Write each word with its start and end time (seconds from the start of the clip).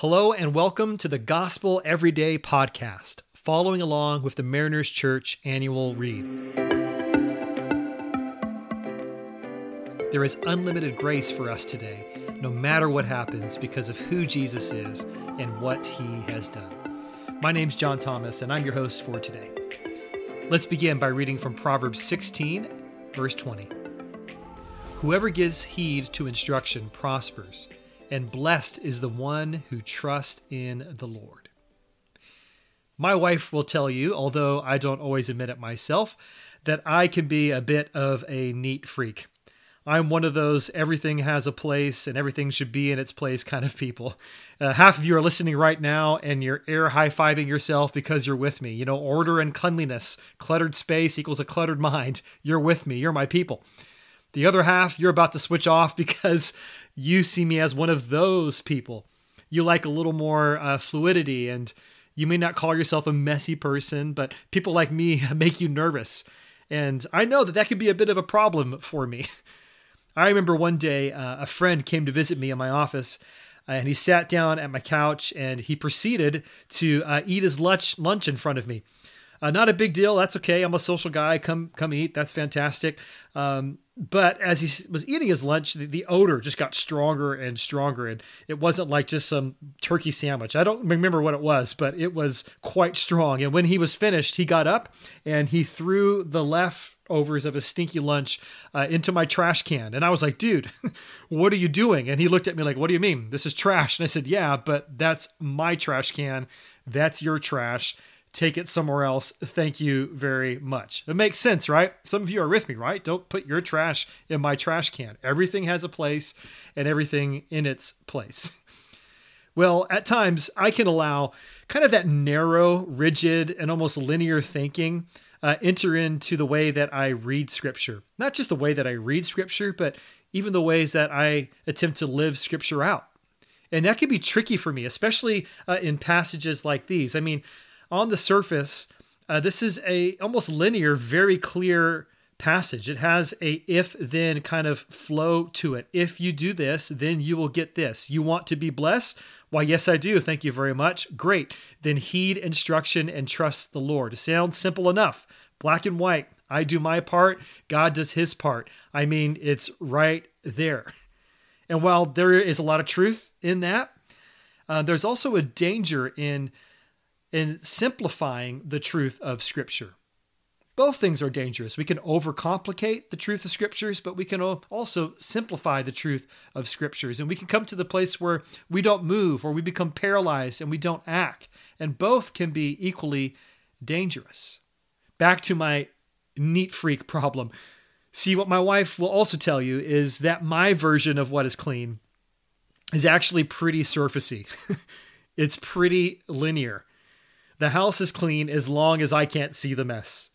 Hello, 0.00 0.30
and 0.30 0.54
welcome 0.54 0.98
to 0.98 1.08
the 1.08 1.18
Gospel 1.18 1.80
Everyday 1.82 2.36
podcast, 2.36 3.22
following 3.32 3.80
along 3.80 4.20
with 4.20 4.34
the 4.34 4.42
Mariners 4.42 4.90
Church 4.90 5.40
annual 5.42 5.94
read. 5.94 6.54
There 10.12 10.22
is 10.22 10.36
unlimited 10.46 10.98
grace 10.98 11.30
for 11.30 11.50
us 11.50 11.64
today, 11.64 12.04
no 12.42 12.50
matter 12.50 12.90
what 12.90 13.06
happens, 13.06 13.56
because 13.56 13.88
of 13.88 13.98
who 13.98 14.26
Jesus 14.26 14.70
is 14.70 15.00
and 15.38 15.62
what 15.62 15.86
he 15.86 16.20
has 16.30 16.50
done. 16.50 17.00
My 17.40 17.50
name's 17.50 17.74
John 17.74 17.98
Thomas, 17.98 18.42
and 18.42 18.52
I'm 18.52 18.66
your 18.66 18.74
host 18.74 19.00
for 19.00 19.18
today. 19.18 19.48
Let's 20.50 20.66
begin 20.66 20.98
by 20.98 21.06
reading 21.06 21.38
from 21.38 21.54
Proverbs 21.54 22.02
16, 22.02 22.68
verse 23.14 23.34
20. 23.34 23.66
Whoever 24.96 25.30
gives 25.30 25.62
heed 25.62 26.12
to 26.12 26.26
instruction 26.26 26.90
prospers 26.90 27.68
and 28.10 28.30
blessed 28.30 28.78
is 28.82 29.00
the 29.00 29.08
one 29.08 29.62
who 29.70 29.80
trusts 29.80 30.42
in 30.50 30.96
the 30.98 31.06
Lord. 31.06 31.48
My 32.98 33.14
wife 33.14 33.52
will 33.52 33.64
tell 33.64 33.90
you, 33.90 34.14
although 34.14 34.60
I 34.60 34.78
don't 34.78 35.00
always 35.00 35.28
admit 35.28 35.50
it 35.50 35.60
myself, 35.60 36.16
that 36.64 36.80
I 36.86 37.08
can 37.08 37.28
be 37.28 37.50
a 37.50 37.60
bit 37.60 37.90
of 37.94 38.24
a 38.28 38.52
neat 38.52 38.88
freak. 38.88 39.26
I'm 39.88 40.10
one 40.10 40.24
of 40.24 40.34
those 40.34 40.68
everything 40.70 41.18
has 41.18 41.46
a 41.46 41.52
place 41.52 42.08
and 42.08 42.18
everything 42.18 42.50
should 42.50 42.72
be 42.72 42.90
in 42.90 42.98
its 42.98 43.12
place 43.12 43.44
kind 43.44 43.64
of 43.64 43.76
people. 43.76 44.18
Uh, 44.60 44.72
half 44.72 44.98
of 44.98 45.04
you 45.04 45.16
are 45.16 45.22
listening 45.22 45.56
right 45.56 45.80
now 45.80 46.16
and 46.24 46.42
you're 46.42 46.64
air 46.66 46.88
high 46.88 47.08
fiving 47.08 47.46
yourself 47.46 47.92
because 47.92 48.26
you're 48.26 48.34
with 48.34 48.60
me. 48.60 48.72
You 48.72 48.84
know, 48.84 48.96
order 48.96 49.38
and 49.38 49.54
cleanliness, 49.54 50.16
cluttered 50.38 50.74
space 50.74 51.18
equals 51.18 51.38
a 51.38 51.44
cluttered 51.44 51.78
mind. 51.80 52.20
You're 52.42 52.58
with 52.58 52.84
me, 52.84 52.96
you're 52.96 53.12
my 53.12 53.26
people. 53.26 53.62
The 54.36 54.44
other 54.44 54.64
half, 54.64 55.00
you're 55.00 55.08
about 55.08 55.32
to 55.32 55.38
switch 55.38 55.66
off 55.66 55.96
because 55.96 56.52
you 56.94 57.22
see 57.22 57.46
me 57.46 57.58
as 57.58 57.74
one 57.74 57.88
of 57.88 58.10
those 58.10 58.60
people. 58.60 59.06
You 59.48 59.62
like 59.62 59.86
a 59.86 59.88
little 59.88 60.12
more 60.12 60.58
uh, 60.58 60.76
fluidity, 60.76 61.48
and 61.48 61.72
you 62.14 62.26
may 62.26 62.36
not 62.36 62.54
call 62.54 62.76
yourself 62.76 63.06
a 63.06 63.14
messy 63.14 63.56
person, 63.56 64.12
but 64.12 64.34
people 64.50 64.74
like 64.74 64.92
me 64.92 65.22
make 65.34 65.58
you 65.58 65.68
nervous. 65.68 66.22
And 66.68 67.06
I 67.14 67.24
know 67.24 67.44
that 67.44 67.52
that 67.52 67.68
could 67.68 67.78
be 67.78 67.88
a 67.88 67.94
bit 67.94 68.10
of 68.10 68.18
a 68.18 68.22
problem 68.22 68.78
for 68.78 69.06
me. 69.06 69.26
I 70.16 70.28
remember 70.28 70.54
one 70.54 70.76
day 70.76 71.12
uh, 71.12 71.44
a 71.44 71.46
friend 71.46 71.86
came 71.86 72.04
to 72.04 72.12
visit 72.12 72.36
me 72.36 72.50
in 72.50 72.58
my 72.58 72.68
office, 72.68 73.18
uh, 73.66 73.72
and 73.72 73.88
he 73.88 73.94
sat 73.94 74.28
down 74.28 74.58
at 74.58 74.70
my 74.70 74.80
couch 74.80 75.32
and 75.34 75.60
he 75.60 75.74
proceeded 75.74 76.42
to 76.72 77.02
uh, 77.06 77.22
eat 77.24 77.42
his 77.42 77.58
lunch 77.58 77.98
lunch 77.98 78.28
in 78.28 78.36
front 78.36 78.58
of 78.58 78.66
me. 78.66 78.82
Uh, 79.46 79.50
not 79.52 79.68
a 79.68 79.72
big 79.72 79.92
deal. 79.92 80.16
That's 80.16 80.34
okay. 80.36 80.62
I'm 80.62 80.74
a 80.74 80.78
social 80.80 81.08
guy. 81.08 81.38
Come 81.38 81.70
come 81.76 81.94
eat. 81.94 82.14
That's 82.14 82.32
fantastic. 82.32 82.98
Um, 83.36 83.78
but 83.96 84.40
as 84.40 84.60
he 84.60 84.88
was 84.90 85.06
eating 85.06 85.28
his 85.28 85.44
lunch, 85.44 85.74
the, 85.74 85.86
the, 85.86 86.04
odor 86.06 86.40
just 86.40 86.58
got 86.58 86.74
stronger 86.74 87.32
and 87.32 87.56
stronger, 87.58 88.08
and 88.08 88.20
it 88.48 88.58
wasn't 88.58 88.90
like 88.90 89.06
just 89.06 89.28
some 89.28 89.54
turkey 89.80 90.10
sandwich. 90.10 90.56
I 90.56 90.64
don't 90.64 90.84
remember 90.84 91.22
what 91.22 91.32
it 91.32 91.40
was, 91.40 91.74
but 91.74 91.96
it 91.96 92.12
was 92.12 92.42
quite 92.60 92.96
strong. 92.96 93.40
And 93.40 93.52
when 93.52 93.66
he 93.66 93.78
was 93.78 93.94
finished, 93.94 94.34
he 94.34 94.44
got 94.44 94.66
up 94.66 94.92
and 95.24 95.48
he 95.48 95.62
threw 95.62 96.24
the 96.24 96.44
leftovers 96.44 97.44
of 97.44 97.54
his 97.54 97.64
stinky 97.64 98.00
lunch 98.00 98.40
uh, 98.74 98.88
into 98.90 99.12
my 99.12 99.24
trash 99.26 99.62
can. 99.62 99.94
And 99.94 100.04
I 100.04 100.10
was 100.10 100.22
like, 100.22 100.38
"Dude, 100.38 100.72
what 101.28 101.52
are 101.52 101.56
you 101.56 101.68
doing?" 101.68 102.10
And 102.10 102.20
he 102.20 102.26
looked 102.26 102.48
at 102.48 102.56
me 102.56 102.64
like, 102.64 102.76
"What 102.76 102.88
do 102.88 102.94
you 102.94 103.00
mean? 103.00 103.30
This 103.30 103.46
is 103.46 103.54
trash?" 103.54 104.00
And 104.00 104.04
I 104.04 104.08
said, 104.08 104.26
"Yeah, 104.26 104.56
but 104.56 104.98
that's 104.98 105.28
my 105.38 105.76
trash 105.76 106.10
can. 106.10 106.48
That's 106.84 107.22
your 107.22 107.38
trash." 107.38 107.94
Take 108.32 108.58
it 108.58 108.68
somewhere 108.68 109.04
else. 109.04 109.32
Thank 109.42 109.80
you 109.80 110.10
very 110.14 110.58
much. 110.58 111.04
It 111.06 111.14
makes 111.14 111.38
sense, 111.38 111.68
right? 111.68 111.94
Some 112.04 112.22
of 112.22 112.30
you 112.30 112.42
are 112.42 112.48
with 112.48 112.68
me, 112.68 112.74
right? 112.74 113.02
Don't 113.02 113.28
put 113.28 113.46
your 113.46 113.60
trash 113.60 114.06
in 114.28 114.40
my 114.40 114.56
trash 114.56 114.90
can. 114.90 115.16
Everything 115.22 115.64
has 115.64 115.84
a 115.84 115.88
place 115.88 116.34
and 116.74 116.86
everything 116.86 117.44
in 117.50 117.66
its 117.66 117.94
place. 118.06 118.52
Well, 119.56 119.86
at 119.88 120.04
times 120.04 120.50
I 120.54 120.70
can 120.70 120.86
allow 120.86 121.32
kind 121.66 121.82
of 121.82 121.90
that 121.90 122.06
narrow, 122.06 122.80
rigid, 122.80 123.50
and 123.58 123.70
almost 123.70 123.96
linear 123.96 124.42
thinking 124.42 125.06
uh, 125.42 125.56
enter 125.62 125.96
into 125.96 126.36
the 126.36 126.44
way 126.44 126.70
that 126.70 126.92
I 126.92 127.08
read 127.08 127.50
scripture. 127.50 128.02
Not 128.18 128.34
just 128.34 128.50
the 128.50 128.54
way 128.54 128.74
that 128.74 128.86
I 128.86 128.90
read 128.90 129.24
scripture, 129.24 129.72
but 129.72 129.96
even 130.32 130.52
the 130.52 130.60
ways 130.60 130.92
that 130.92 131.10
I 131.10 131.48
attempt 131.66 131.98
to 132.00 132.06
live 132.06 132.38
scripture 132.38 132.82
out. 132.82 133.06
And 133.72 133.86
that 133.86 133.96
can 133.98 134.08
be 134.10 134.18
tricky 134.18 134.56
for 134.56 134.72
me, 134.72 134.84
especially 134.84 135.46
uh, 135.66 135.78
in 135.80 135.96
passages 135.96 136.64
like 136.64 136.86
these. 136.86 137.16
I 137.16 137.20
mean, 137.20 137.42
on 137.90 138.10
the 138.10 138.16
surface, 138.16 138.86
uh, 139.28 139.40
this 139.40 139.62
is 139.62 139.80
a 139.86 140.16
almost 140.18 140.48
linear, 140.48 140.94
very 140.94 141.38
clear 141.38 142.06
passage. 142.38 142.88
It 142.88 142.98
has 142.98 143.34
a 143.40 143.62
if 143.66 143.96
then 143.98 144.40
kind 144.40 144.66
of 144.66 144.80
flow 144.80 145.44
to 145.54 145.74
it. 145.74 145.88
If 145.92 146.20
you 146.20 146.32
do 146.32 146.52
this, 146.52 146.88
then 146.88 147.20
you 147.20 147.36
will 147.36 147.48
get 147.48 147.74
this. 147.74 148.10
You 148.10 148.22
want 148.22 148.46
to 148.48 148.56
be 148.56 148.70
blessed? 148.70 149.18
Why, 149.50 149.62
yes, 149.62 149.88
I 149.88 149.96
do. 149.96 150.20
Thank 150.20 150.44
you 150.44 150.52
very 150.52 150.74
much. 150.74 151.16
Great. 151.16 151.54
Then 151.82 151.96
heed 151.96 152.36
instruction 152.36 153.08
and 153.08 153.28
trust 153.28 153.72
the 153.72 153.80
Lord. 153.80 154.18
Sounds 154.18 154.58
simple 154.58 154.90
enough. 154.90 155.26
Black 155.58 155.86
and 155.86 155.98
white. 155.98 156.28
I 156.48 156.64
do 156.64 156.78
my 156.78 157.00
part, 157.00 157.40
God 157.68 157.94
does 157.94 158.12
his 158.12 158.34
part. 158.34 158.70
I 158.94 159.04
mean, 159.04 159.36
it's 159.40 159.70
right 159.80 160.24
there. 160.44 160.92
And 161.68 161.82
while 161.82 162.06
there 162.06 162.32
is 162.32 162.58
a 162.58 162.62
lot 162.62 162.80
of 162.80 162.86
truth 162.86 163.32
in 163.42 163.60
that, 163.60 163.92
uh, 164.68 164.82
there's 164.82 165.04
also 165.04 165.36
a 165.36 165.42
danger 165.42 166.12
in 166.16 166.52
in 167.36 167.60
simplifying 167.60 168.62
the 168.64 168.80
truth 168.80 169.20
of 169.20 169.42
Scripture. 169.42 169.92
Both 170.74 170.96
things 170.96 171.20
are 171.20 171.28
dangerous. 171.28 171.76
We 171.76 171.84
can 171.84 171.98
overcomplicate 171.98 173.10
the 173.10 173.16
truth 173.16 173.44
of 173.44 173.50
Scriptures, 173.50 174.00
but 174.00 174.16
we 174.16 174.24
can 174.24 174.40
also 174.40 175.12
simplify 175.18 175.82
the 175.82 175.92
truth 175.92 176.26
of 176.54 176.66
Scriptures. 176.66 177.20
And 177.20 177.28
we 177.28 177.36
can 177.36 177.46
come 177.46 177.66
to 177.66 177.74
the 177.74 177.84
place 177.84 178.18
where 178.18 178.40
we 178.70 178.80
don't 178.80 179.04
move 179.04 179.44
or 179.44 179.52
we 179.52 179.60
become 179.60 179.92
paralyzed 179.92 180.62
and 180.62 180.70
we 180.70 180.78
don't 180.78 181.02
act. 181.06 181.46
And 181.78 181.98
both 181.98 182.32
can 182.32 182.52
be 182.52 182.78
equally 182.80 183.36
dangerous. 183.84 184.60
Back 185.18 185.42
to 185.42 185.54
my 185.54 185.88
neat 186.38 186.72
freak 186.72 187.06
problem. 187.06 187.50
See, 188.12 188.34
what 188.34 188.48
my 188.48 188.60
wife 188.60 188.98
will 188.98 189.10
also 189.10 189.36
tell 189.36 189.60
you 189.60 189.78
is 189.78 190.20
that 190.20 190.42
my 190.42 190.72
version 190.72 191.18
of 191.18 191.30
what 191.30 191.44
is 191.44 191.54
clean 191.54 191.98
is 192.94 193.04
actually 193.04 193.44
pretty 193.44 193.82
surfacey. 193.82 194.46
it's 195.36 195.58
pretty 195.60 196.22
linear. 196.28 196.86
The 197.58 197.70
house 197.70 198.00
is 198.00 198.12
clean 198.12 198.50
as 198.50 198.68
long 198.68 199.00
as 199.00 199.12
I 199.12 199.26
can't 199.26 199.56
see 199.56 199.74
the 199.74 199.84
mess. 199.84 200.30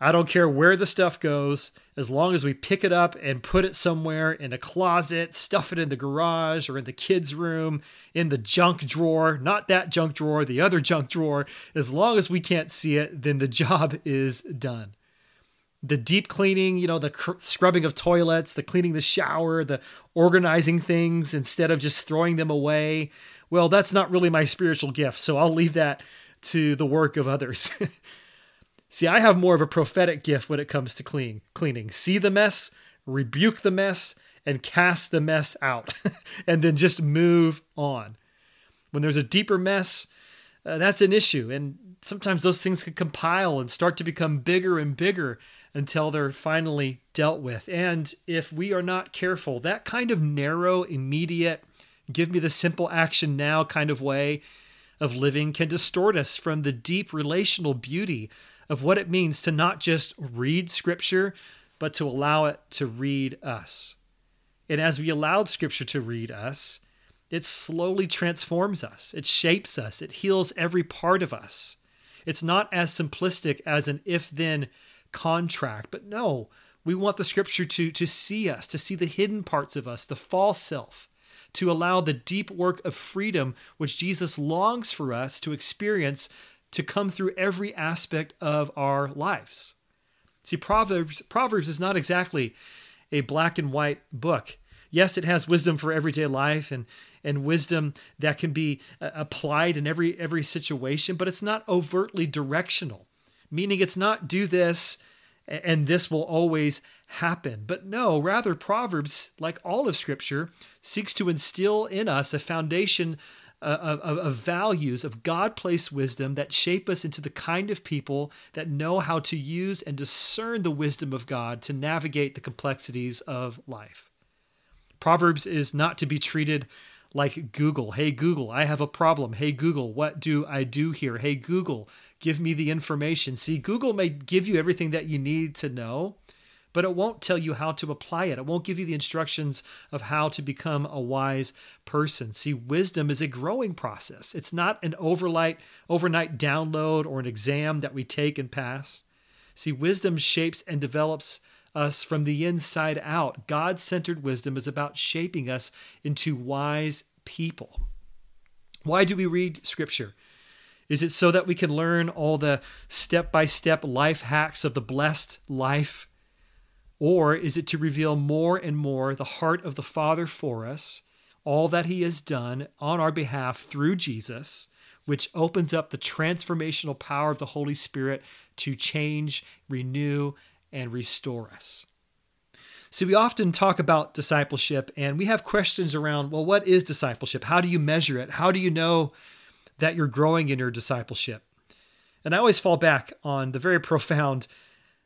I 0.00 0.12
don't 0.12 0.28
care 0.28 0.48
where 0.48 0.76
the 0.76 0.86
stuff 0.86 1.18
goes, 1.18 1.72
as 1.96 2.08
long 2.08 2.32
as 2.32 2.44
we 2.44 2.54
pick 2.54 2.84
it 2.84 2.92
up 2.92 3.16
and 3.20 3.42
put 3.42 3.64
it 3.64 3.74
somewhere 3.74 4.30
in 4.30 4.52
a 4.52 4.58
closet, 4.58 5.34
stuff 5.34 5.72
it 5.72 5.78
in 5.78 5.88
the 5.88 5.96
garage 5.96 6.68
or 6.68 6.78
in 6.78 6.84
the 6.84 6.92
kids' 6.92 7.34
room, 7.34 7.82
in 8.14 8.28
the 8.28 8.38
junk 8.38 8.86
drawer, 8.86 9.38
not 9.38 9.66
that 9.66 9.90
junk 9.90 10.14
drawer, 10.14 10.44
the 10.44 10.60
other 10.60 10.80
junk 10.80 11.08
drawer. 11.08 11.46
As 11.74 11.90
long 11.90 12.16
as 12.16 12.30
we 12.30 12.38
can't 12.38 12.70
see 12.70 12.96
it, 12.96 13.22
then 13.22 13.38
the 13.38 13.48
job 13.48 13.98
is 14.04 14.42
done. 14.42 14.94
The 15.82 15.96
deep 15.96 16.28
cleaning, 16.28 16.78
you 16.78 16.86
know, 16.86 17.00
the 17.00 17.10
cr- 17.10 17.32
scrubbing 17.38 17.84
of 17.84 17.94
toilets, 17.94 18.52
the 18.52 18.62
cleaning 18.62 18.92
the 18.92 19.00
shower, 19.00 19.64
the 19.64 19.80
organizing 20.14 20.78
things 20.78 21.34
instead 21.34 21.72
of 21.72 21.80
just 21.80 22.06
throwing 22.06 22.36
them 22.36 22.50
away. 22.50 23.10
Well, 23.50 23.68
that's 23.68 23.92
not 23.92 24.10
really 24.10 24.30
my 24.30 24.44
spiritual 24.44 24.92
gift, 24.92 25.18
so 25.18 25.38
I'll 25.38 25.52
leave 25.52 25.72
that 25.72 26.02
to 26.42 26.74
the 26.76 26.86
work 26.86 27.16
of 27.16 27.28
others. 27.28 27.70
See, 28.88 29.06
I 29.06 29.20
have 29.20 29.36
more 29.36 29.54
of 29.54 29.60
a 29.60 29.66
prophetic 29.66 30.24
gift 30.24 30.48
when 30.48 30.60
it 30.60 30.68
comes 30.68 30.94
to 30.94 31.02
clean, 31.02 31.42
cleaning. 31.54 31.90
See 31.90 32.18
the 32.18 32.30
mess, 32.30 32.70
rebuke 33.04 33.60
the 33.60 33.70
mess, 33.70 34.14
and 34.46 34.62
cast 34.62 35.10
the 35.10 35.20
mess 35.20 35.56
out, 35.60 35.92
and 36.46 36.62
then 36.62 36.76
just 36.76 37.02
move 37.02 37.60
on. 37.76 38.16
When 38.90 39.02
there's 39.02 39.16
a 39.16 39.22
deeper 39.22 39.58
mess, 39.58 40.06
uh, 40.64 40.78
that's 40.78 41.02
an 41.02 41.12
issue. 41.12 41.50
And 41.52 41.96
sometimes 42.00 42.42
those 42.42 42.62
things 42.62 42.82
can 42.82 42.94
compile 42.94 43.60
and 43.60 43.70
start 43.70 43.98
to 43.98 44.04
become 44.04 44.38
bigger 44.38 44.78
and 44.78 44.96
bigger 44.96 45.38
until 45.74 46.10
they're 46.10 46.32
finally 46.32 47.00
dealt 47.12 47.40
with. 47.40 47.68
And 47.70 48.14
if 48.26 48.50
we 48.52 48.72
are 48.72 48.82
not 48.82 49.12
careful, 49.12 49.60
that 49.60 49.84
kind 49.84 50.10
of 50.10 50.22
narrow, 50.22 50.82
immediate, 50.82 51.62
give 52.10 52.30
me 52.30 52.38
the 52.38 52.48
simple 52.48 52.88
action 52.90 53.36
now 53.36 53.64
kind 53.64 53.90
of 53.90 54.00
way 54.00 54.40
of 55.00 55.14
living 55.14 55.52
can 55.52 55.68
distort 55.68 56.16
us 56.16 56.36
from 56.36 56.62
the 56.62 56.72
deep 56.72 57.12
relational 57.12 57.74
beauty 57.74 58.30
of 58.68 58.82
what 58.82 58.98
it 58.98 59.10
means 59.10 59.40
to 59.42 59.52
not 59.52 59.80
just 59.80 60.12
read 60.18 60.70
Scripture, 60.70 61.34
but 61.78 61.94
to 61.94 62.04
allow 62.04 62.46
it 62.46 62.60
to 62.70 62.86
read 62.86 63.38
us. 63.42 63.94
And 64.68 64.80
as 64.80 64.98
we 64.98 65.08
allowed 65.08 65.48
Scripture 65.48 65.84
to 65.86 66.00
read 66.00 66.30
us, 66.30 66.80
it 67.30 67.44
slowly 67.44 68.06
transforms 68.06 68.82
us, 68.82 69.14
it 69.14 69.26
shapes 69.26 69.78
us, 69.78 70.00
it 70.00 70.12
heals 70.12 70.52
every 70.56 70.82
part 70.82 71.22
of 71.22 71.32
us. 71.32 71.76
It's 72.26 72.42
not 72.42 72.72
as 72.72 72.90
simplistic 72.90 73.60
as 73.64 73.88
an 73.88 74.00
if 74.04 74.30
then 74.30 74.68
contract, 75.12 75.90
but 75.90 76.04
no, 76.04 76.48
we 76.84 76.94
want 76.94 77.16
the 77.16 77.24
Scripture 77.24 77.64
to, 77.64 77.90
to 77.90 78.06
see 78.06 78.48
us, 78.48 78.66
to 78.68 78.78
see 78.78 78.94
the 78.94 79.06
hidden 79.06 79.44
parts 79.44 79.76
of 79.76 79.86
us, 79.86 80.04
the 80.04 80.16
false 80.16 80.60
self, 80.60 81.08
to 81.54 81.70
allow 81.70 82.00
the 82.00 82.12
deep 82.12 82.50
work 82.50 82.84
of 82.84 82.94
freedom 82.94 83.54
which 83.76 83.96
Jesus 83.96 84.38
longs 84.38 84.92
for 84.92 85.12
us 85.12 85.40
to 85.40 85.52
experience 85.52 86.28
to 86.70 86.82
come 86.82 87.10
through 87.10 87.34
every 87.36 87.74
aspect 87.74 88.34
of 88.40 88.70
our 88.76 89.08
lives. 89.08 89.74
See, 90.42 90.56
Proverbs, 90.56 91.22
Proverbs 91.22 91.68
is 91.68 91.80
not 91.80 91.96
exactly 91.96 92.54
a 93.10 93.22
black 93.22 93.58
and 93.58 93.72
white 93.72 94.00
book. 94.12 94.58
Yes, 94.90 95.18
it 95.18 95.24
has 95.24 95.48
wisdom 95.48 95.76
for 95.76 95.92
everyday 95.92 96.26
life 96.26 96.70
and 96.72 96.86
and 97.24 97.44
wisdom 97.44 97.94
that 98.18 98.38
can 98.38 98.52
be 98.52 98.80
uh, 99.00 99.10
applied 99.14 99.76
in 99.76 99.86
every 99.86 100.18
every 100.18 100.42
situation, 100.42 101.16
but 101.16 101.28
it's 101.28 101.42
not 101.42 101.68
overtly 101.68 102.26
directional. 102.26 103.06
Meaning 103.50 103.80
it's 103.80 103.96
not 103.96 104.28
do 104.28 104.46
this 104.46 104.98
and 105.48 105.86
this 105.86 106.10
will 106.10 106.22
always 106.22 106.82
happen. 107.06 107.64
But 107.66 107.86
no, 107.86 108.18
rather 108.18 108.54
Proverbs, 108.54 109.30
like 109.40 109.58
all 109.64 109.88
of 109.88 109.96
scripture, 109.96 110.50
seeks 110.82 111.14
to 111.14 111.28
instill 111.28 111.86
in 111.86 112.08
us 112.08 112.34
a 112.34 112.38
foundation 112.38 113.16
of, 113.60 114.00
of, 114.00 114.18
of 114.18 114.34
values 114.34 115.04
of 115.04 115.22
God 115.22 115.56
placed 115.56 115.90
wisdom 115.90 116.34
that 116.34 116.52
shape 116.52 116.88
us 116.88 117.04
into 117.04 117.20
the 117.20 117.30
kind 117.30 117.70
of 117.70 117.82
people 117.82 118.30
that 118.52 118.70
know 118.70 119.00
how 119.00 119.18
to 119.20 119.36
use 119.36 119.82
and 119.82 119.96
discern 119.96 120.62
the 120.62 120.70
wisdom 120.70 121.12
of 121.12 121.26
God 121.26 121.62
to 121.62 121.72
navigate 121.72 122.34
the 122.34 122.40
complexities 122.40 123.20
of 123.22 123.60
life. 123.66 124.10
Proverbs 125.00 125.46
is 125.46 125.74
not 125.74 125.98
to 125.98 126.06
be 126.06 126.18
treated 126.18 126.66
like 127.14 127.52
Google. 127.52 127.92
Hey, 127.92 128.10
Google, 128.10 128.50
I 128.50 128.64
have 128.64 128.80
a 128.80 128.86
problem. 128.86 129.32
Hey, 129.34 129.52
Google, 129.52 129.92
what 129.92 130.20
do 130.20 130.44
I 130.46 130.64
do 130.64 130.92
here? 130.92 131.18
Hey, 131.18 131.34
Google, 131.34 131.88
give 132.20 132.38
me 132.38 132.52
the 132.52 132.70
information. 132.70 133.36
See, 133.36 133.58
Google 133.58 133.92
may 133.92 134.08
give 134.08 134.46
you 134.46 134.58
everything 134.58 134.90
that 134.90 135.06
you 135.06 135.18
need 135.18 135.54
to 135.56 135.68
know, 135.68 136.16
but 136.74 136.84
it 136.84 136.94
won't 136.94 137.22
tell 137.22 137.38
you 137.38 137.54
how 137.54 137.72
to 137.72 137.90
apply 137.90 138.26
it. 138.26 138.38
It 138.38 138.44
won't 138.44 138.64
give 138.64 138.78
you 138.78 138.84
the 138.84 138.94
instructions 138.94 139.62
of 139.90 140.02
how 140.02 140.28
to 140.28 140.42
become 140.42 140.86
a 140.86 141.00
wise 141.00 141.54
person. 141.86 142.34
See, 142.34 142.52
wisdom 142.52 143.10
is 143.10 143.22
a 143.22 143.26
growing 143.26 143.72
process. 143.72 144.34
It's 144.34 144.52
not 144.52 144.82
an 144.84 144.94
overnight 144.98 145.58
overnight 145.88 146.36
download 146.36 147.06
or 147.06 147.20
an 147.20 147.26
exam 147.26 147.80
that 147.80 147.94
we 147.94 148.04
take 148.04 148.38
and 148.38 148.50
pass. 148.50 149.02
See, 149.54 149.72
wisdom 149.72 150.18
shapes 150.18 150.62
and 150.68 150.80
develops 150.80 151.40
us 151.78 152.02
from 152.02 152.24
the 152.24 152.44
inside 152.44 153.00
out. 153.04 153.46
God 153.46 153.78
centered 153.78 154.24
wisdom 154.24 154.56
is 154.56 154.66
about 154.66 154.96
shaping 154.96 155.48
us 155.48 155.70
into 156.02 156.34
wise 156.34 157.04
people. 157.24 157.80
Why 158.82 159.04
do 159.04 159.14
we 159.14 159.26
read 159.26 159.64
scripture? 159.64 160.14
Is 160.88 161.02
it 161.02 161.12
so 161.12 161.30
that 161.30 161.46
we 161.46 161.54
can 161.54 161.70
learn 161.70 162.08
all 162.08 162.36
the 162.36 162.60
step 162.88 163.30
by 163.30 163.44
step 163.44 163.84
life 163.84 164.22
hacks 164.22 164.64
of 164.64 164.74
the 164.74 164.80
blessed 164.80 165.38
life? 165.48 166.08
Or 166.98 167.34
is 167.34 167.56
it 167.56 167.66
to 167.68 167.78
reveal 167.78 168.16
more 168.16 168.56
and 168.56 168.76
more 168.76 169.14
the 169.14 169.24
heart 169.24 169.64
of 169.64 169.76
the 169.76 169.82
Father 169.82 170.26
for 170.26 170.66
us, 170.66 171.02
all 171.44 171.68
that 171.68 171.86
He 171.86 172.02
has 172.02 172.20
done 172.20 172.66
on 172.80 172.98
our 172.98 173.12
behalf 173.12 173.60
through 173.62 173.96
Jesus, 173.96 174.66
which 175.04 175.30
opens 175.34 175.72
up 175.72 175.90
the 175.90 175.98
transformational 175.98 176.98
power 176.98 177.30
of 177.30 177.38
the 177.38 177.46
Holy 177.46 177.74
Spirit 177.74 178.22
to 178.56 178.74
change, 178.74 179.44
renew, 179.68 180.32
and 180.72 180.92
restore 180.92 181.50
us? 181.50 181.86
See, 182.90 183.04
we 183.04 183.14
often 183.14 183.52
talk 183.52 183.78
about 183.78 184.14
discipleship 184.14 184.90
and 184.96 185.18
we 185.18 185.26
have 185.26 185.44
questions 185.44 185.94
around 185.94 186.30
well, 186.30 186.44
what 186.44 186.66
is 186.66 186.84
discipleship? 186.84 187.44
How 187.44 187.60
do 187.60 187.68
you 187.68 187.78
measure 187.78 188.18
it? 188.18 188.30
How 188.30 188.50
do 188.50 188.58
you 188.58 188.70
know 188.70 189.12
that 189.78 189.94
you're 189.94 190.06
growing 190.06 190.48
in 190.48 190.58
your 190.58 190.70
discipleship? 190.70 191.42
And 192.24 192.34
I 192.34 192.38
always 192.38 192.58
fall 192.58 192.76
back 192.76 193.12
on 193.22 193.52
the 193.52 193.58
very 193.58 193.78
profound 193.78 194.48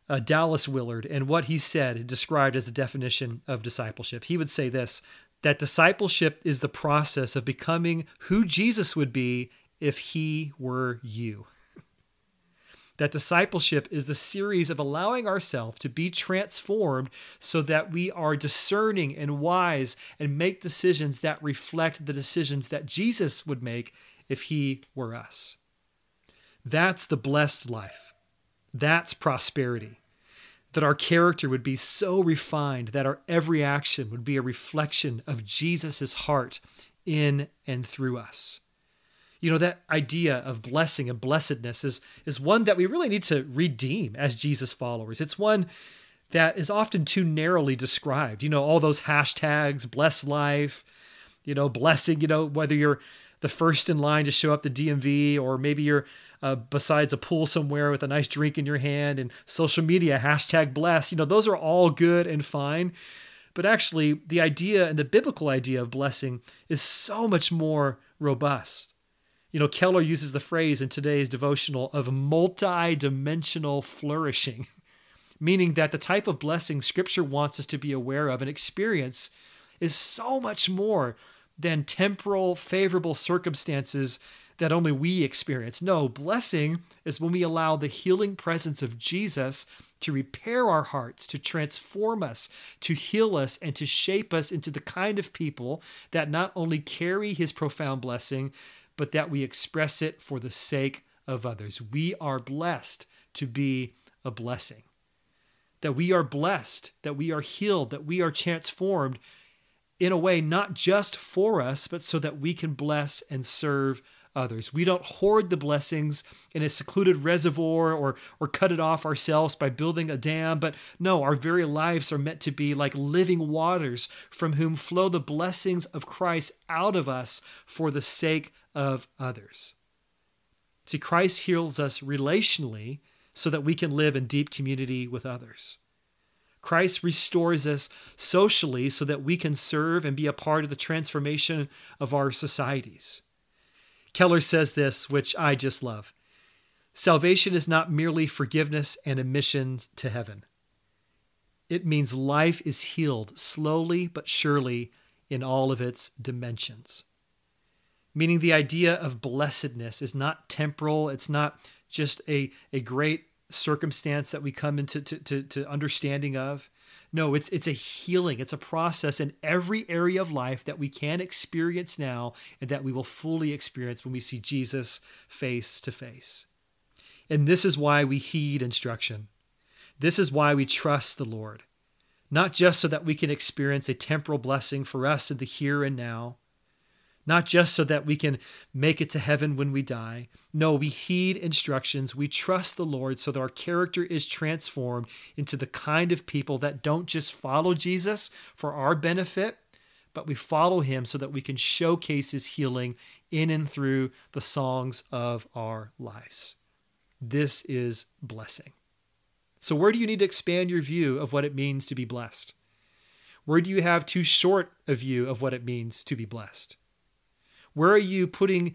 uh, 0.09 0.19
Dallas 0.19 0.69
Willard 0.69 1.07
and 1.07 1.29
what 1.29 1.47
he 1.47 1.59
said, 1.59 2.07
described 2.07 2.57
as 2.57 2.65
the 2.65 2.71
definition 2.71 3.43
of 3.49 3.63
discipleship. 3.63 4.25
He 4.25 4.37
would 4.37 4.51
say 4.51 4.69
this 4.69 5.03
that 5.43 5.59
discipleship 5.59 6.41
is 6.45 6.61
the 6.61 6.69
process 6.69 7.35
of 7.35 7.45
becoming 7.45 8.05
who 8.21 8.45
Jesus 8.45 8.95
would 8.95 9.13
be 9.13 9.51
if 9.81 9.99
he 9.99 10.53
were 10.57 11.01
you 11.03 11.47
that 12.99 13.13
discipleship 13.13 13.89
is 13.91 14.07
the 14.07 14.15
series 14.15 14.71
of 14.71 14.79
allowing 14.79 15.27
ourselves 15.27 15.79
to 15.81 15.89
be 15.89 16.11
transformed 16.11 17.11
so 17.39 17.63
that 17.63 17.91
we 17.91 18.11
are 18.11 18.37
discerning 18.37 19.17
and 19.17 19.41
wise 19.41 19.97
and 20.19 20.37
make 20.37 20.61
decisions 20.61 21.21
that 21.21 21.43
reflect 21.43 22.05
the 22.05 22.13
decisions 22.13 22.69
that 22.69 22.87
Jesus 22.87 23.47
would 23.47 23.63
make 23.63 23.93
if 24.29 24.43
he 24.45 24.83
were 24.95 25.15
us. 25.15 25.57
That's 26.65 27.07
the 27.07 27.17
blessed 27.17 27.71
life. 27.71 28.13
That's 28.73 29.15
prosperity. 29.15 29.99
That 30.73 30.85
our 30.85 30.95
character 30.95 31.49
would 31.49 31.63
be 31.63 31.77
so 31.77 32.23
refined 32.23 32.89
that 32.89 33.05
our 33.05 33.21
every 33.29 33.63
action 33.65 34.11
would 34.11 34.25
be 34.25 34.37
a 34.37 34.43
reflection 34.43 35.23
of 35.27 35.45
Jesus' 35.45 36.13
heart 36.13 36.61
in 37.05 37.49
and 37.67 37.87
through 37.87 38.17
us 38.17 38.61
you 39.43 39.51
know 39.51 39.59
that 39.59 39.83
idea 39.91 40.39
of 40.39 40.63
blessing 40.63 41.11
and 41.11 41.21
blessedness 41.21 41.85
is 41.85 42.01
is 42.25 42.41
one 42.41 42.65
that 42.65 42.77
we 42.77 42.87
really 42.87 43.09
need 43.09 43.25
to 43.25 43.45
redeem 43.53 44.15
as 44.17 44.37
Jesus 44.37 44.73
followers. 44.73 45.21
It's 45.21 45.39
one 45.39 45.67
that 46.31 46.57
is 46.57 46.71
often 46.71 47.05
too 47.05 47.25
narrowly 47.25 47.77
described. 47.77 48.43
You 48.43 48.49
know, 48.49 48.63
all 48.63 48.81
those 48.81 49.03
hashtags, 49.03 49.91
blessed 49.91 50.27
life, 50.27 50.85
you 51.45 51.55
know, 51.55 51.69
blessing, 51.69 52.21
you 52.21 52.29
know, 52.29 52.47
whether 52.47 52.75
you're 52.75 53.01
the 53.41 53.49
first 53.49 53.91
in 53.91 53.99
line 53.99 54.25
to 54.27 54.31
show 54.31 54.55
up 54.55 54.63
the 54.63 54.71
DMV 54.71 55.39
or 55.41 55.59
maybe 55.59 55.83
you're 55.83 56.07
uh, 56.41 56.55
besides 56.55 57.13
a 57.13 57.17
pool 57.17 57.47
somewhere 57.47 57.91
with 57.91 58.05
a 58.05 58.09
nice 58.09 58.29
drink 58.29 58.57
in 58.59 58.65
your 58.65 58.79
hand 58.79 59.19
and 59.19 59.33
social 59.45 59.85
media 59.85 60.21
hashtag 60.23 60.73
bless, 60.73 61.11
you 61.11 61.19
know, 61.19 61.25
those 61.25 61.49
are 61.49 61.57
all 61.57 61.91
good 61.91 62.29
and 62.29 62.45
fine. 62.45 62.93
But 63.55 63.67
actually, 63.67 64.21
the 64.27 64.41
idea 64.41 64.89
and 64.89 64.99
the 64.99 65.05
biblical 65.05 65.49
idea 65.49 65.83
of 65.83 65.91
blessing 65.91 66.41
is 66.69 66.81
so 66.81 67.27
much 67.27 67.51
more 67.51 67.99
robust. 68.21 68.92
You 69.53 69.61
know, 69.61 69.69
Keller 69.69 70.01
uses 70.01 70.33
the 70.33 70.41
phrase 70.41 70.81
in 70.81 70.89
today's 70.89 71.29
devotional 71.29 71.91
of 71.93 72.11
multi 72.11 72.97
dimensional 72.97 73.83
flourishing, 73.83 74.67
meaning 75.41 75.75
that 75.75 75.93
the 75.93 75.99
type 75.99 76.27
of 76.27 76.39
blessing 76.39 76.81
Scripture 76.81 77.23
wants 77.23 77.61
us 77.61 77.67
to 77.67 77.79
be 77.79 77.93
aware 77.93 78.29
of 78.29 78.41
and 78.41 78.49
experience 78.49 79.31
is 79.79 79.95
so 79.95 80.41
much 80.41 80.71
more 80.71 81.17
than 81.59 81.85
temporal, 81.85 82.55
favorable 82.55 83.15
circumstances 83.15 84.19
that 84.57 84.73
only 84.73 84.93
we 84.93 85.23
experience. 85.23 85.83
No, 85.83 86.09
blessing 86.09 86.81
is 87.05 87.21
when 87.21 87.33
we 87.33 87.43
allow 87.43 87.77
the 87.77 87.89
healing 87.89 88.37
presence 88.37 88.81
of 88.81 88.99
Jesus 88.99 89.67
to 90.01 90.13
repair 90.13 90.69
our 90.69 90.85
hearts, 90.85 91.27
to 91.27 91.39
transform 91.39 92.23
us, 92.23 92.49
to 92.81 92.95
heal 92.95 93.37
us, 93.37 93.59
and 93.61 93.75
to 93.77 93.87
shape 93.87 94.33
us 94.33 94.53
into 94.53 94.71
the 94.71 94.81
kind 94.81 95.19
of 95.19 95.33
people 95.33 95.83
that 96.13 96.31
not 96.31 96.53
only 96.55 96.79
carry 96.79 97.35
his 97.35 97.53
profound 97.53 98.01
blessing, 98.01 98.53
but 98.97 99.13
that 99.13 99.31
we 99.31 99.43
express 99.43 100.03
it 100.03 100.21
for 100.21 100.39
the 100.39 100.51
sake 100.51 101.05
of 101.27 101.47
others. 101.47 101.81
We 101.81 102.15
are 102.21 102.39
blessed 102.39 103.07
to 103.35 103.47
be 103.47 103.95
a 104.25 104.31
blessing. 104.31 104.83
That 105.81 105.93
we 105.93 106.13
are 106.13 106.23
blessed, 106.23 106.93
that 107.03 107.17
we 107.17 107.33
are 107.33 107.41
healed, 107.41 107.91
that 107.91 108.05
we 108.05 108.21
are 108.21 108.31
transformed 108.31 109.19
in 109.99 110.13
a 110.13 110.19
way 110.19 110.41
not 110.41 110.75
just 110.75 111.17
for 111.17 111.61
us, 111.61 111.87
but 111.87 112.03
so 112.03 112.19
that 112.19 112.41
we 112.41 112.55
can 112.55 112.75
bless 112.75 113.23
and 113.31 113.47
serve 113.47 114.03
others. 114.35 114.73
We 114.73 114.85
don't 114.85 115.05
hoard 115.05 115.51
the 115.51 115.57
blessings 115.57 116.25
in 116.53 116.63
a 116.63 116.69
secluded 116.69 117.19
reservoir 117.19 117.93
or, 117.93 118.17
or 118.41 118.49
cut 118.49 118.73
it 118.73 118.81
off 118.81 119.05
ourselves 119.05 119.55
by 119.55 119.69
building 119.69 120.11
a 120.11 120.17
dam, 120.17 120.59
but 120.59 120.75
no, 120.99 121.23
our 121.23 121.35
very 121.35 121.65
lives 121.65 122.11
are 122.13 122.19
meant 122.19 122.41
to 122.41 122.51
be 122.51 122.75
like 122.75 122.95
living 122.95 123.49
waters 123.49 124.09
from 124.31 124.55
whom 124.55 124.77
flow 124.77 125.09
the 125.09 125.21
blessings 125.21 125.85
of 125.87 126.07
Christ 126.07 126.53
out 126.69 126.97
of 126.97 127.09
us 127.09 127.43
for 127.67 127.91
the 127.91 128.03
sake 128.03 128.53
of 128.75 129.09
others. 129.19 129.75
See, 130.87 130.99
Christ 130.99 131.41
heals 131.41 131.79
us 131.79 132.01
relationally 132.01 133.01
so 133.35 133.51
that 133.51 133.65
we 133.65 133.75
can 133.75 133.91
live 133.91 134.17
in 134.17 134.27
deep 134.27 134.51
community 134.51 135.07
with 135.07 135.25
others. 135.25 135.79
Christ 136.61 137.03
restores 137.03 137.67
us 137.67 137.89
socially 138.17 138.89
so 138.89 139.05
that 139.05 139.23
we 139.23 139.37
can 139.37 139.55
serve 139.55 140.05
and 140.05 140.17
be 140.17 140.27
a 140.27 140.33
part 140.33 140.65
of 140.65 140.71
the 140.71 140.77
transformation 140.77 141.69
of 141.99 142.15
our 142.15 142.31
societies. 142.31 143.23
Keller 144.13 144.41
says 144.41 144.75
this, 144.75 145.11
which 145.11 145.35
I 145.39 145.55
just 145.55 145.83
love 145.83 146.13
Salvation 146.95 147.55
is 147.55 147.67
not 147.67 147.91
merely 147.91 148.27
forgiveness 148.27 148.99
and 149.07 149.19
admission 149.19 149.81
to 149.97 150.11
heaven. 150.11 150.45
It 151.71 151.87
means 151.87 152.13
life 152.13 152.61
is 152.67 152.83
healed 152.83 153.39
slowly 153.39 154.07
but 154.07 154.29
surely 154.29 154.93
in 155.31 155.43
all 155.43 155.73
of 155.73 155.81
its 155.81 156.11
dimensions 156.21 157.05
meaning 158.15 158.39
the 158.39 158.53
idea 158.53 158.95
of 158.95 159.21
blessedness 159.21 160.03
is 160.03 160.15
not 160.15 160.49
temporal. 160.49 161.09
It's 161.09 161.29
not 161.29 161.59
just 161.89 162.21
a, 162.29 162.51
a 162.73 162.81
great 162.81 163.27
circumstance 163.51 164.31
that 164.31 164.43
we 164.43 164.53
come 164.53 164.79
into 164.79 165.01
to, 165.01 165.19
to, 165.19 165.43
to 165.43 165.71
understanding 165.71 166.37
of. 166.37 166.71
No 167.13 167.35
it's 167.35 167.51
it's 167.51 167.67
a 167.67 167.73
healing. 167.73 168.41
It's 168.41 168.55
a 168.55 168.59
process 168.59 169.21
in 169.21 169.35
every 169.43 169.89
area 169.89 170.21
of 170.21 170.33
life 170.33 170.65
that 170.65 170.79
we 170.79 170.89
can 170.89 171.21
experience 171.21 171.99
now 171.99 172.33
and 172.61 172.71
that 172.71 172.83
we 172.83 172.93
will 172.93 173.05
fully 173.05 173.53
experience 173.53 174.05
when 174.05 174.13
we 174.13 174.21
see 174.21 174.39
jesus 174.39 175.01
face 175.29 175.81
to 175.83 175.93
face. 175.93 176.47
And 177.29 177.47
this 177.47 177.65
is 177.65 177.77
why 177.77 178.03
we 178.05 178.17
heed 178.17 178.63
instruction. 178.63 179.29
This 179.99 180.19
is 180.19 180.33
why 180.33 180.55
we 180.55 180.65
trust 180.65 181.19
the 181.19 181.27
lord. 181.27 181.65
Not 182.31 182.55
just 182.55 182.81
so 182.81 182.89
that 182.89 183.05
we 183.05 183.15
can 183.15 183.31
experience 183.31 183.91
a 183.91 183.95
temporal 183.95 184.39
blessing 184.39 184.83
for 184.83 185.07
us 185.07 185.31
in 185.31 185.37
the 185.37 185.45
here 185.45 185.85
and 185.85 185.95
now 185.95 186.39
not 187.27 187.47
just 187.47 187.75
so 187.75 187.85
that 187.85 188.07
we 188.07 188.17
can 188.17 188.39
make 188.75 189.01
it 189.01 189.11
to 189.11 189.19
heaven 189.19 189.57
when 189.57 189.73
we 189.73 189.83
die. 189.83 190.29
No, 190.53 190.75
we 190.75 190.89
heed 190.89 191.37
instructions. 191.37 192.15
We 192.15 192.29
trust 192.29 192.77
the 192.77 192.87
Lord 192.87 193.21
so 193.21 193.31
that 193.31 193.41
our 193.41 193.49
character 193.49 194.05
is 194.05 194.27
transformed 194.27 195.07
into 195.37 195.57
the 195.57 195.67
kind 195.67 196.13
of 196.13 196.27
people 196.27 196.59
that 196.59 196.83
don't 196.83 197.07
just 197.07 197.33
follow 197.33 197.75
Jesus 197.75 198.31
for 198.55 198.73
our 198.73 198.95
benefit, 198.95 199.59
but 200.15 200.27
we 200.27 200.35
follow 200.35 200.81
him 200.81 201.05
so 201.05 201.17
that 201.19 201.33
we 201.33 201.41
can 201.41 201.57
showcase 201.57 202.33
his 202.33 202.47
healing 202.47 202.97
in 203.31 203.51
and 203.51 203.71
through 203.71 204.11
the 204.33 204.41
songs 204.41 205.05
of 205.13 205.47
our 205.55 205.93
lives. 205.99 206.57
This 207.21 207.63
is 207.67 208.07
blessing. 208.21 208.73
So, 209.61 209.77
where 209.77 209.93
do 209.93 209.99
you 210.01 210.09
need 210.09 210.19
to 210.19 210.25
expand 210.25 210.71
your 210.71 210.83
view 210.83 211.21
of 211.21 211.33
what 211.33 211.45
it 211.45 211.55
means 211.55 211.87
to 211.87 211.95
be 211.95 212.05
blessed? 212.05 212.55
Where 213.45 213.61
do 213.61 213.71
you 213.71 213.81
have 213.81 214.05
too 214.05 214.25
short 214.25 214.73
a 214.89 214.97
view 214.97 215.29
of 215.29 215.41
what 215.41 215.55
it 215.55 215.65
means 215.65 216.03
to 216.05 216.17
be 216.17 216.25
blessed? 216.25 216.77
Where 217.75 217.91
are 217.91 217.99
you 217.99 218.27
putting 218.27 218.75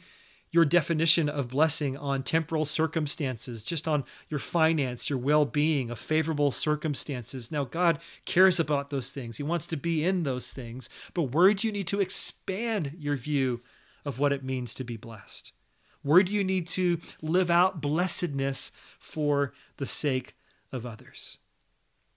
your 0.52 0.66
definition 0.66 1.28
of 1.28 1.50
blessing 1.50 1.98
on 1.98 2.24
temporal 2.24 2.66
circumstances, 2.66 3.64
just 3.64 3.88
on 3.88 4.04
your 4.30 4.40
finance, 4.40 5.10
your 5.10 5.20
well 5.20 5.46
being, 5.46 5.90
of 5.90 6.00
favorable 6.00 6.52
circumstances. 6.52 7.52
Now, 7.52 7.66
God 7.66 8.00
cares 8.26 8.60
about 8.60 8.90
those 8.90 9.12
things, 9.12 9.38
He 9.38 9.44
wants 9.44 9.68
to 9.68 9.78
be 9.78 10.06
in 10.06 10.24
those 10.24 10.52
things. 10.52 10.90
But 11.14 11.34
where 11.34 11.54
do 11.54 11.68
you 11.68 11.74
need 11.74 11.88
to 11.88 12.00
expand 12.00 12.94
your 12.98 13.16
view 13.16 13.62
of 14.06 14.20
what 14.20 14.34
it 14.34 14.44
means 14.44 14.74
to 14.76 14.84
be 14.84 14.98
blessed? 14.98 15.52
Where 16.02 16.24
do 16.24 16.32
you 16.32 16.44
need 16.44 16.68
to 16.68 17.00
live 17.22 17.52
out 17.52 17.82
blessedness 17.82 18.72
for 19.00 19.54
the 19.78 19.86
sake 19.86 20.36
of 20.72 20.86
others? 20.86 21.40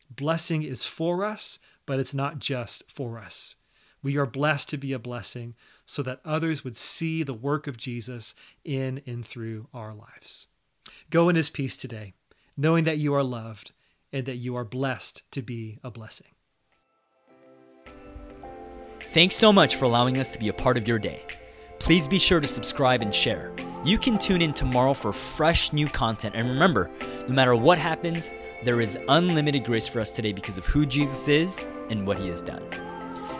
Blessing 0.09 0.63
is 0.63 0.85
for 0.85 1.25
us, 1.25 1.59
but 1.87 1.99
it's 1.99 2.15
not 2.15 2.39
just 2.39 2.85
for 2.89 3.19
us. 3.19 3.57
We 4.03 4.17
are 4.17 4.27
blessed 4.27 4.69
to 4.71 4.79
be 4.79 4.93
a 4.93 4.99
blessing 4.99 5.55
so 5.91 6.05
that 6.05 6.21
others 6.25 6.63
would 6.63 6.77
see 6.77 7.25
the 7.25 7.35
work 7.35 7.67
of 7.67 7.77
Jesus 7.77 8.33
in 8.65 9.03
and 9.09 9.27
through 9.27 9.67
our 9.75 9.93
lives. 9.93 10.47
Go 11.11 11.29
in 11.29 11.35
his 11.35 11.51
peace 11.51 11.77
today, 11.77 12.13
knowing 12.57 12.85
that 12.85 12.99
you 12.99 13.13
are 13.13 13.25
loved 13.25 13.73
and 14.13 14.25
that 14.25 14.37
you 14.37 14.55
are 14.55 14.65
blessed 14.65 15.29
to 15.33 15.43
be 15.43 15.81
a 15.83 15.91
blessing. 15.91 16.29
Thanks 19.01 19.35
so 19.35 19.53
much 19.53 19.75
for 19.75 19.87
allowing 19.87 20.19
us 20.19 20.31
to 20.31 20.39
be 20.39 20.47
a 20.47 20.53
part 20.53 20.77
of 20.77 20.87
your 20.87 21.01
day. 21.01 21.25
Please 21.81 22.07
be 22.07 22.21
sure 22.21 22.39
to 22.39 22.47
subscribe 22.47 23.03
and 23.03 23.13
share. 23.13 23.53
You 23.85 23.99
can 23.99 24.17
tune 24.17 24.43
in 24.43 24.53
tomorrow 24.53 24.95
for 24.95 25.13
fresh 25.13 25.73
new 25.73 25.89
content. 25.89 26.37
And 26.37 26.49
remember, 26.49 26.89
no 27.27 27.35
matter 27.35 27.57
what 27.57 27.79
happens, 27.79 28.33
there 28.63 28.81
is 28.81 28.97
unlimited 29.09 29.65
grace 29.65 29.89
for 29.89 29.99
us 29.99 30.13
today 30.13 30.33
because 30.33 30.57
of 30.57 30.67
who 30.67 30.87
Jesus 30.87 31.27
is 31.27 31.67
and 31.89 32.07
what 32.07 32.19
he 32.19 32.29
has 32.29 32.43
done. 32.43 32.63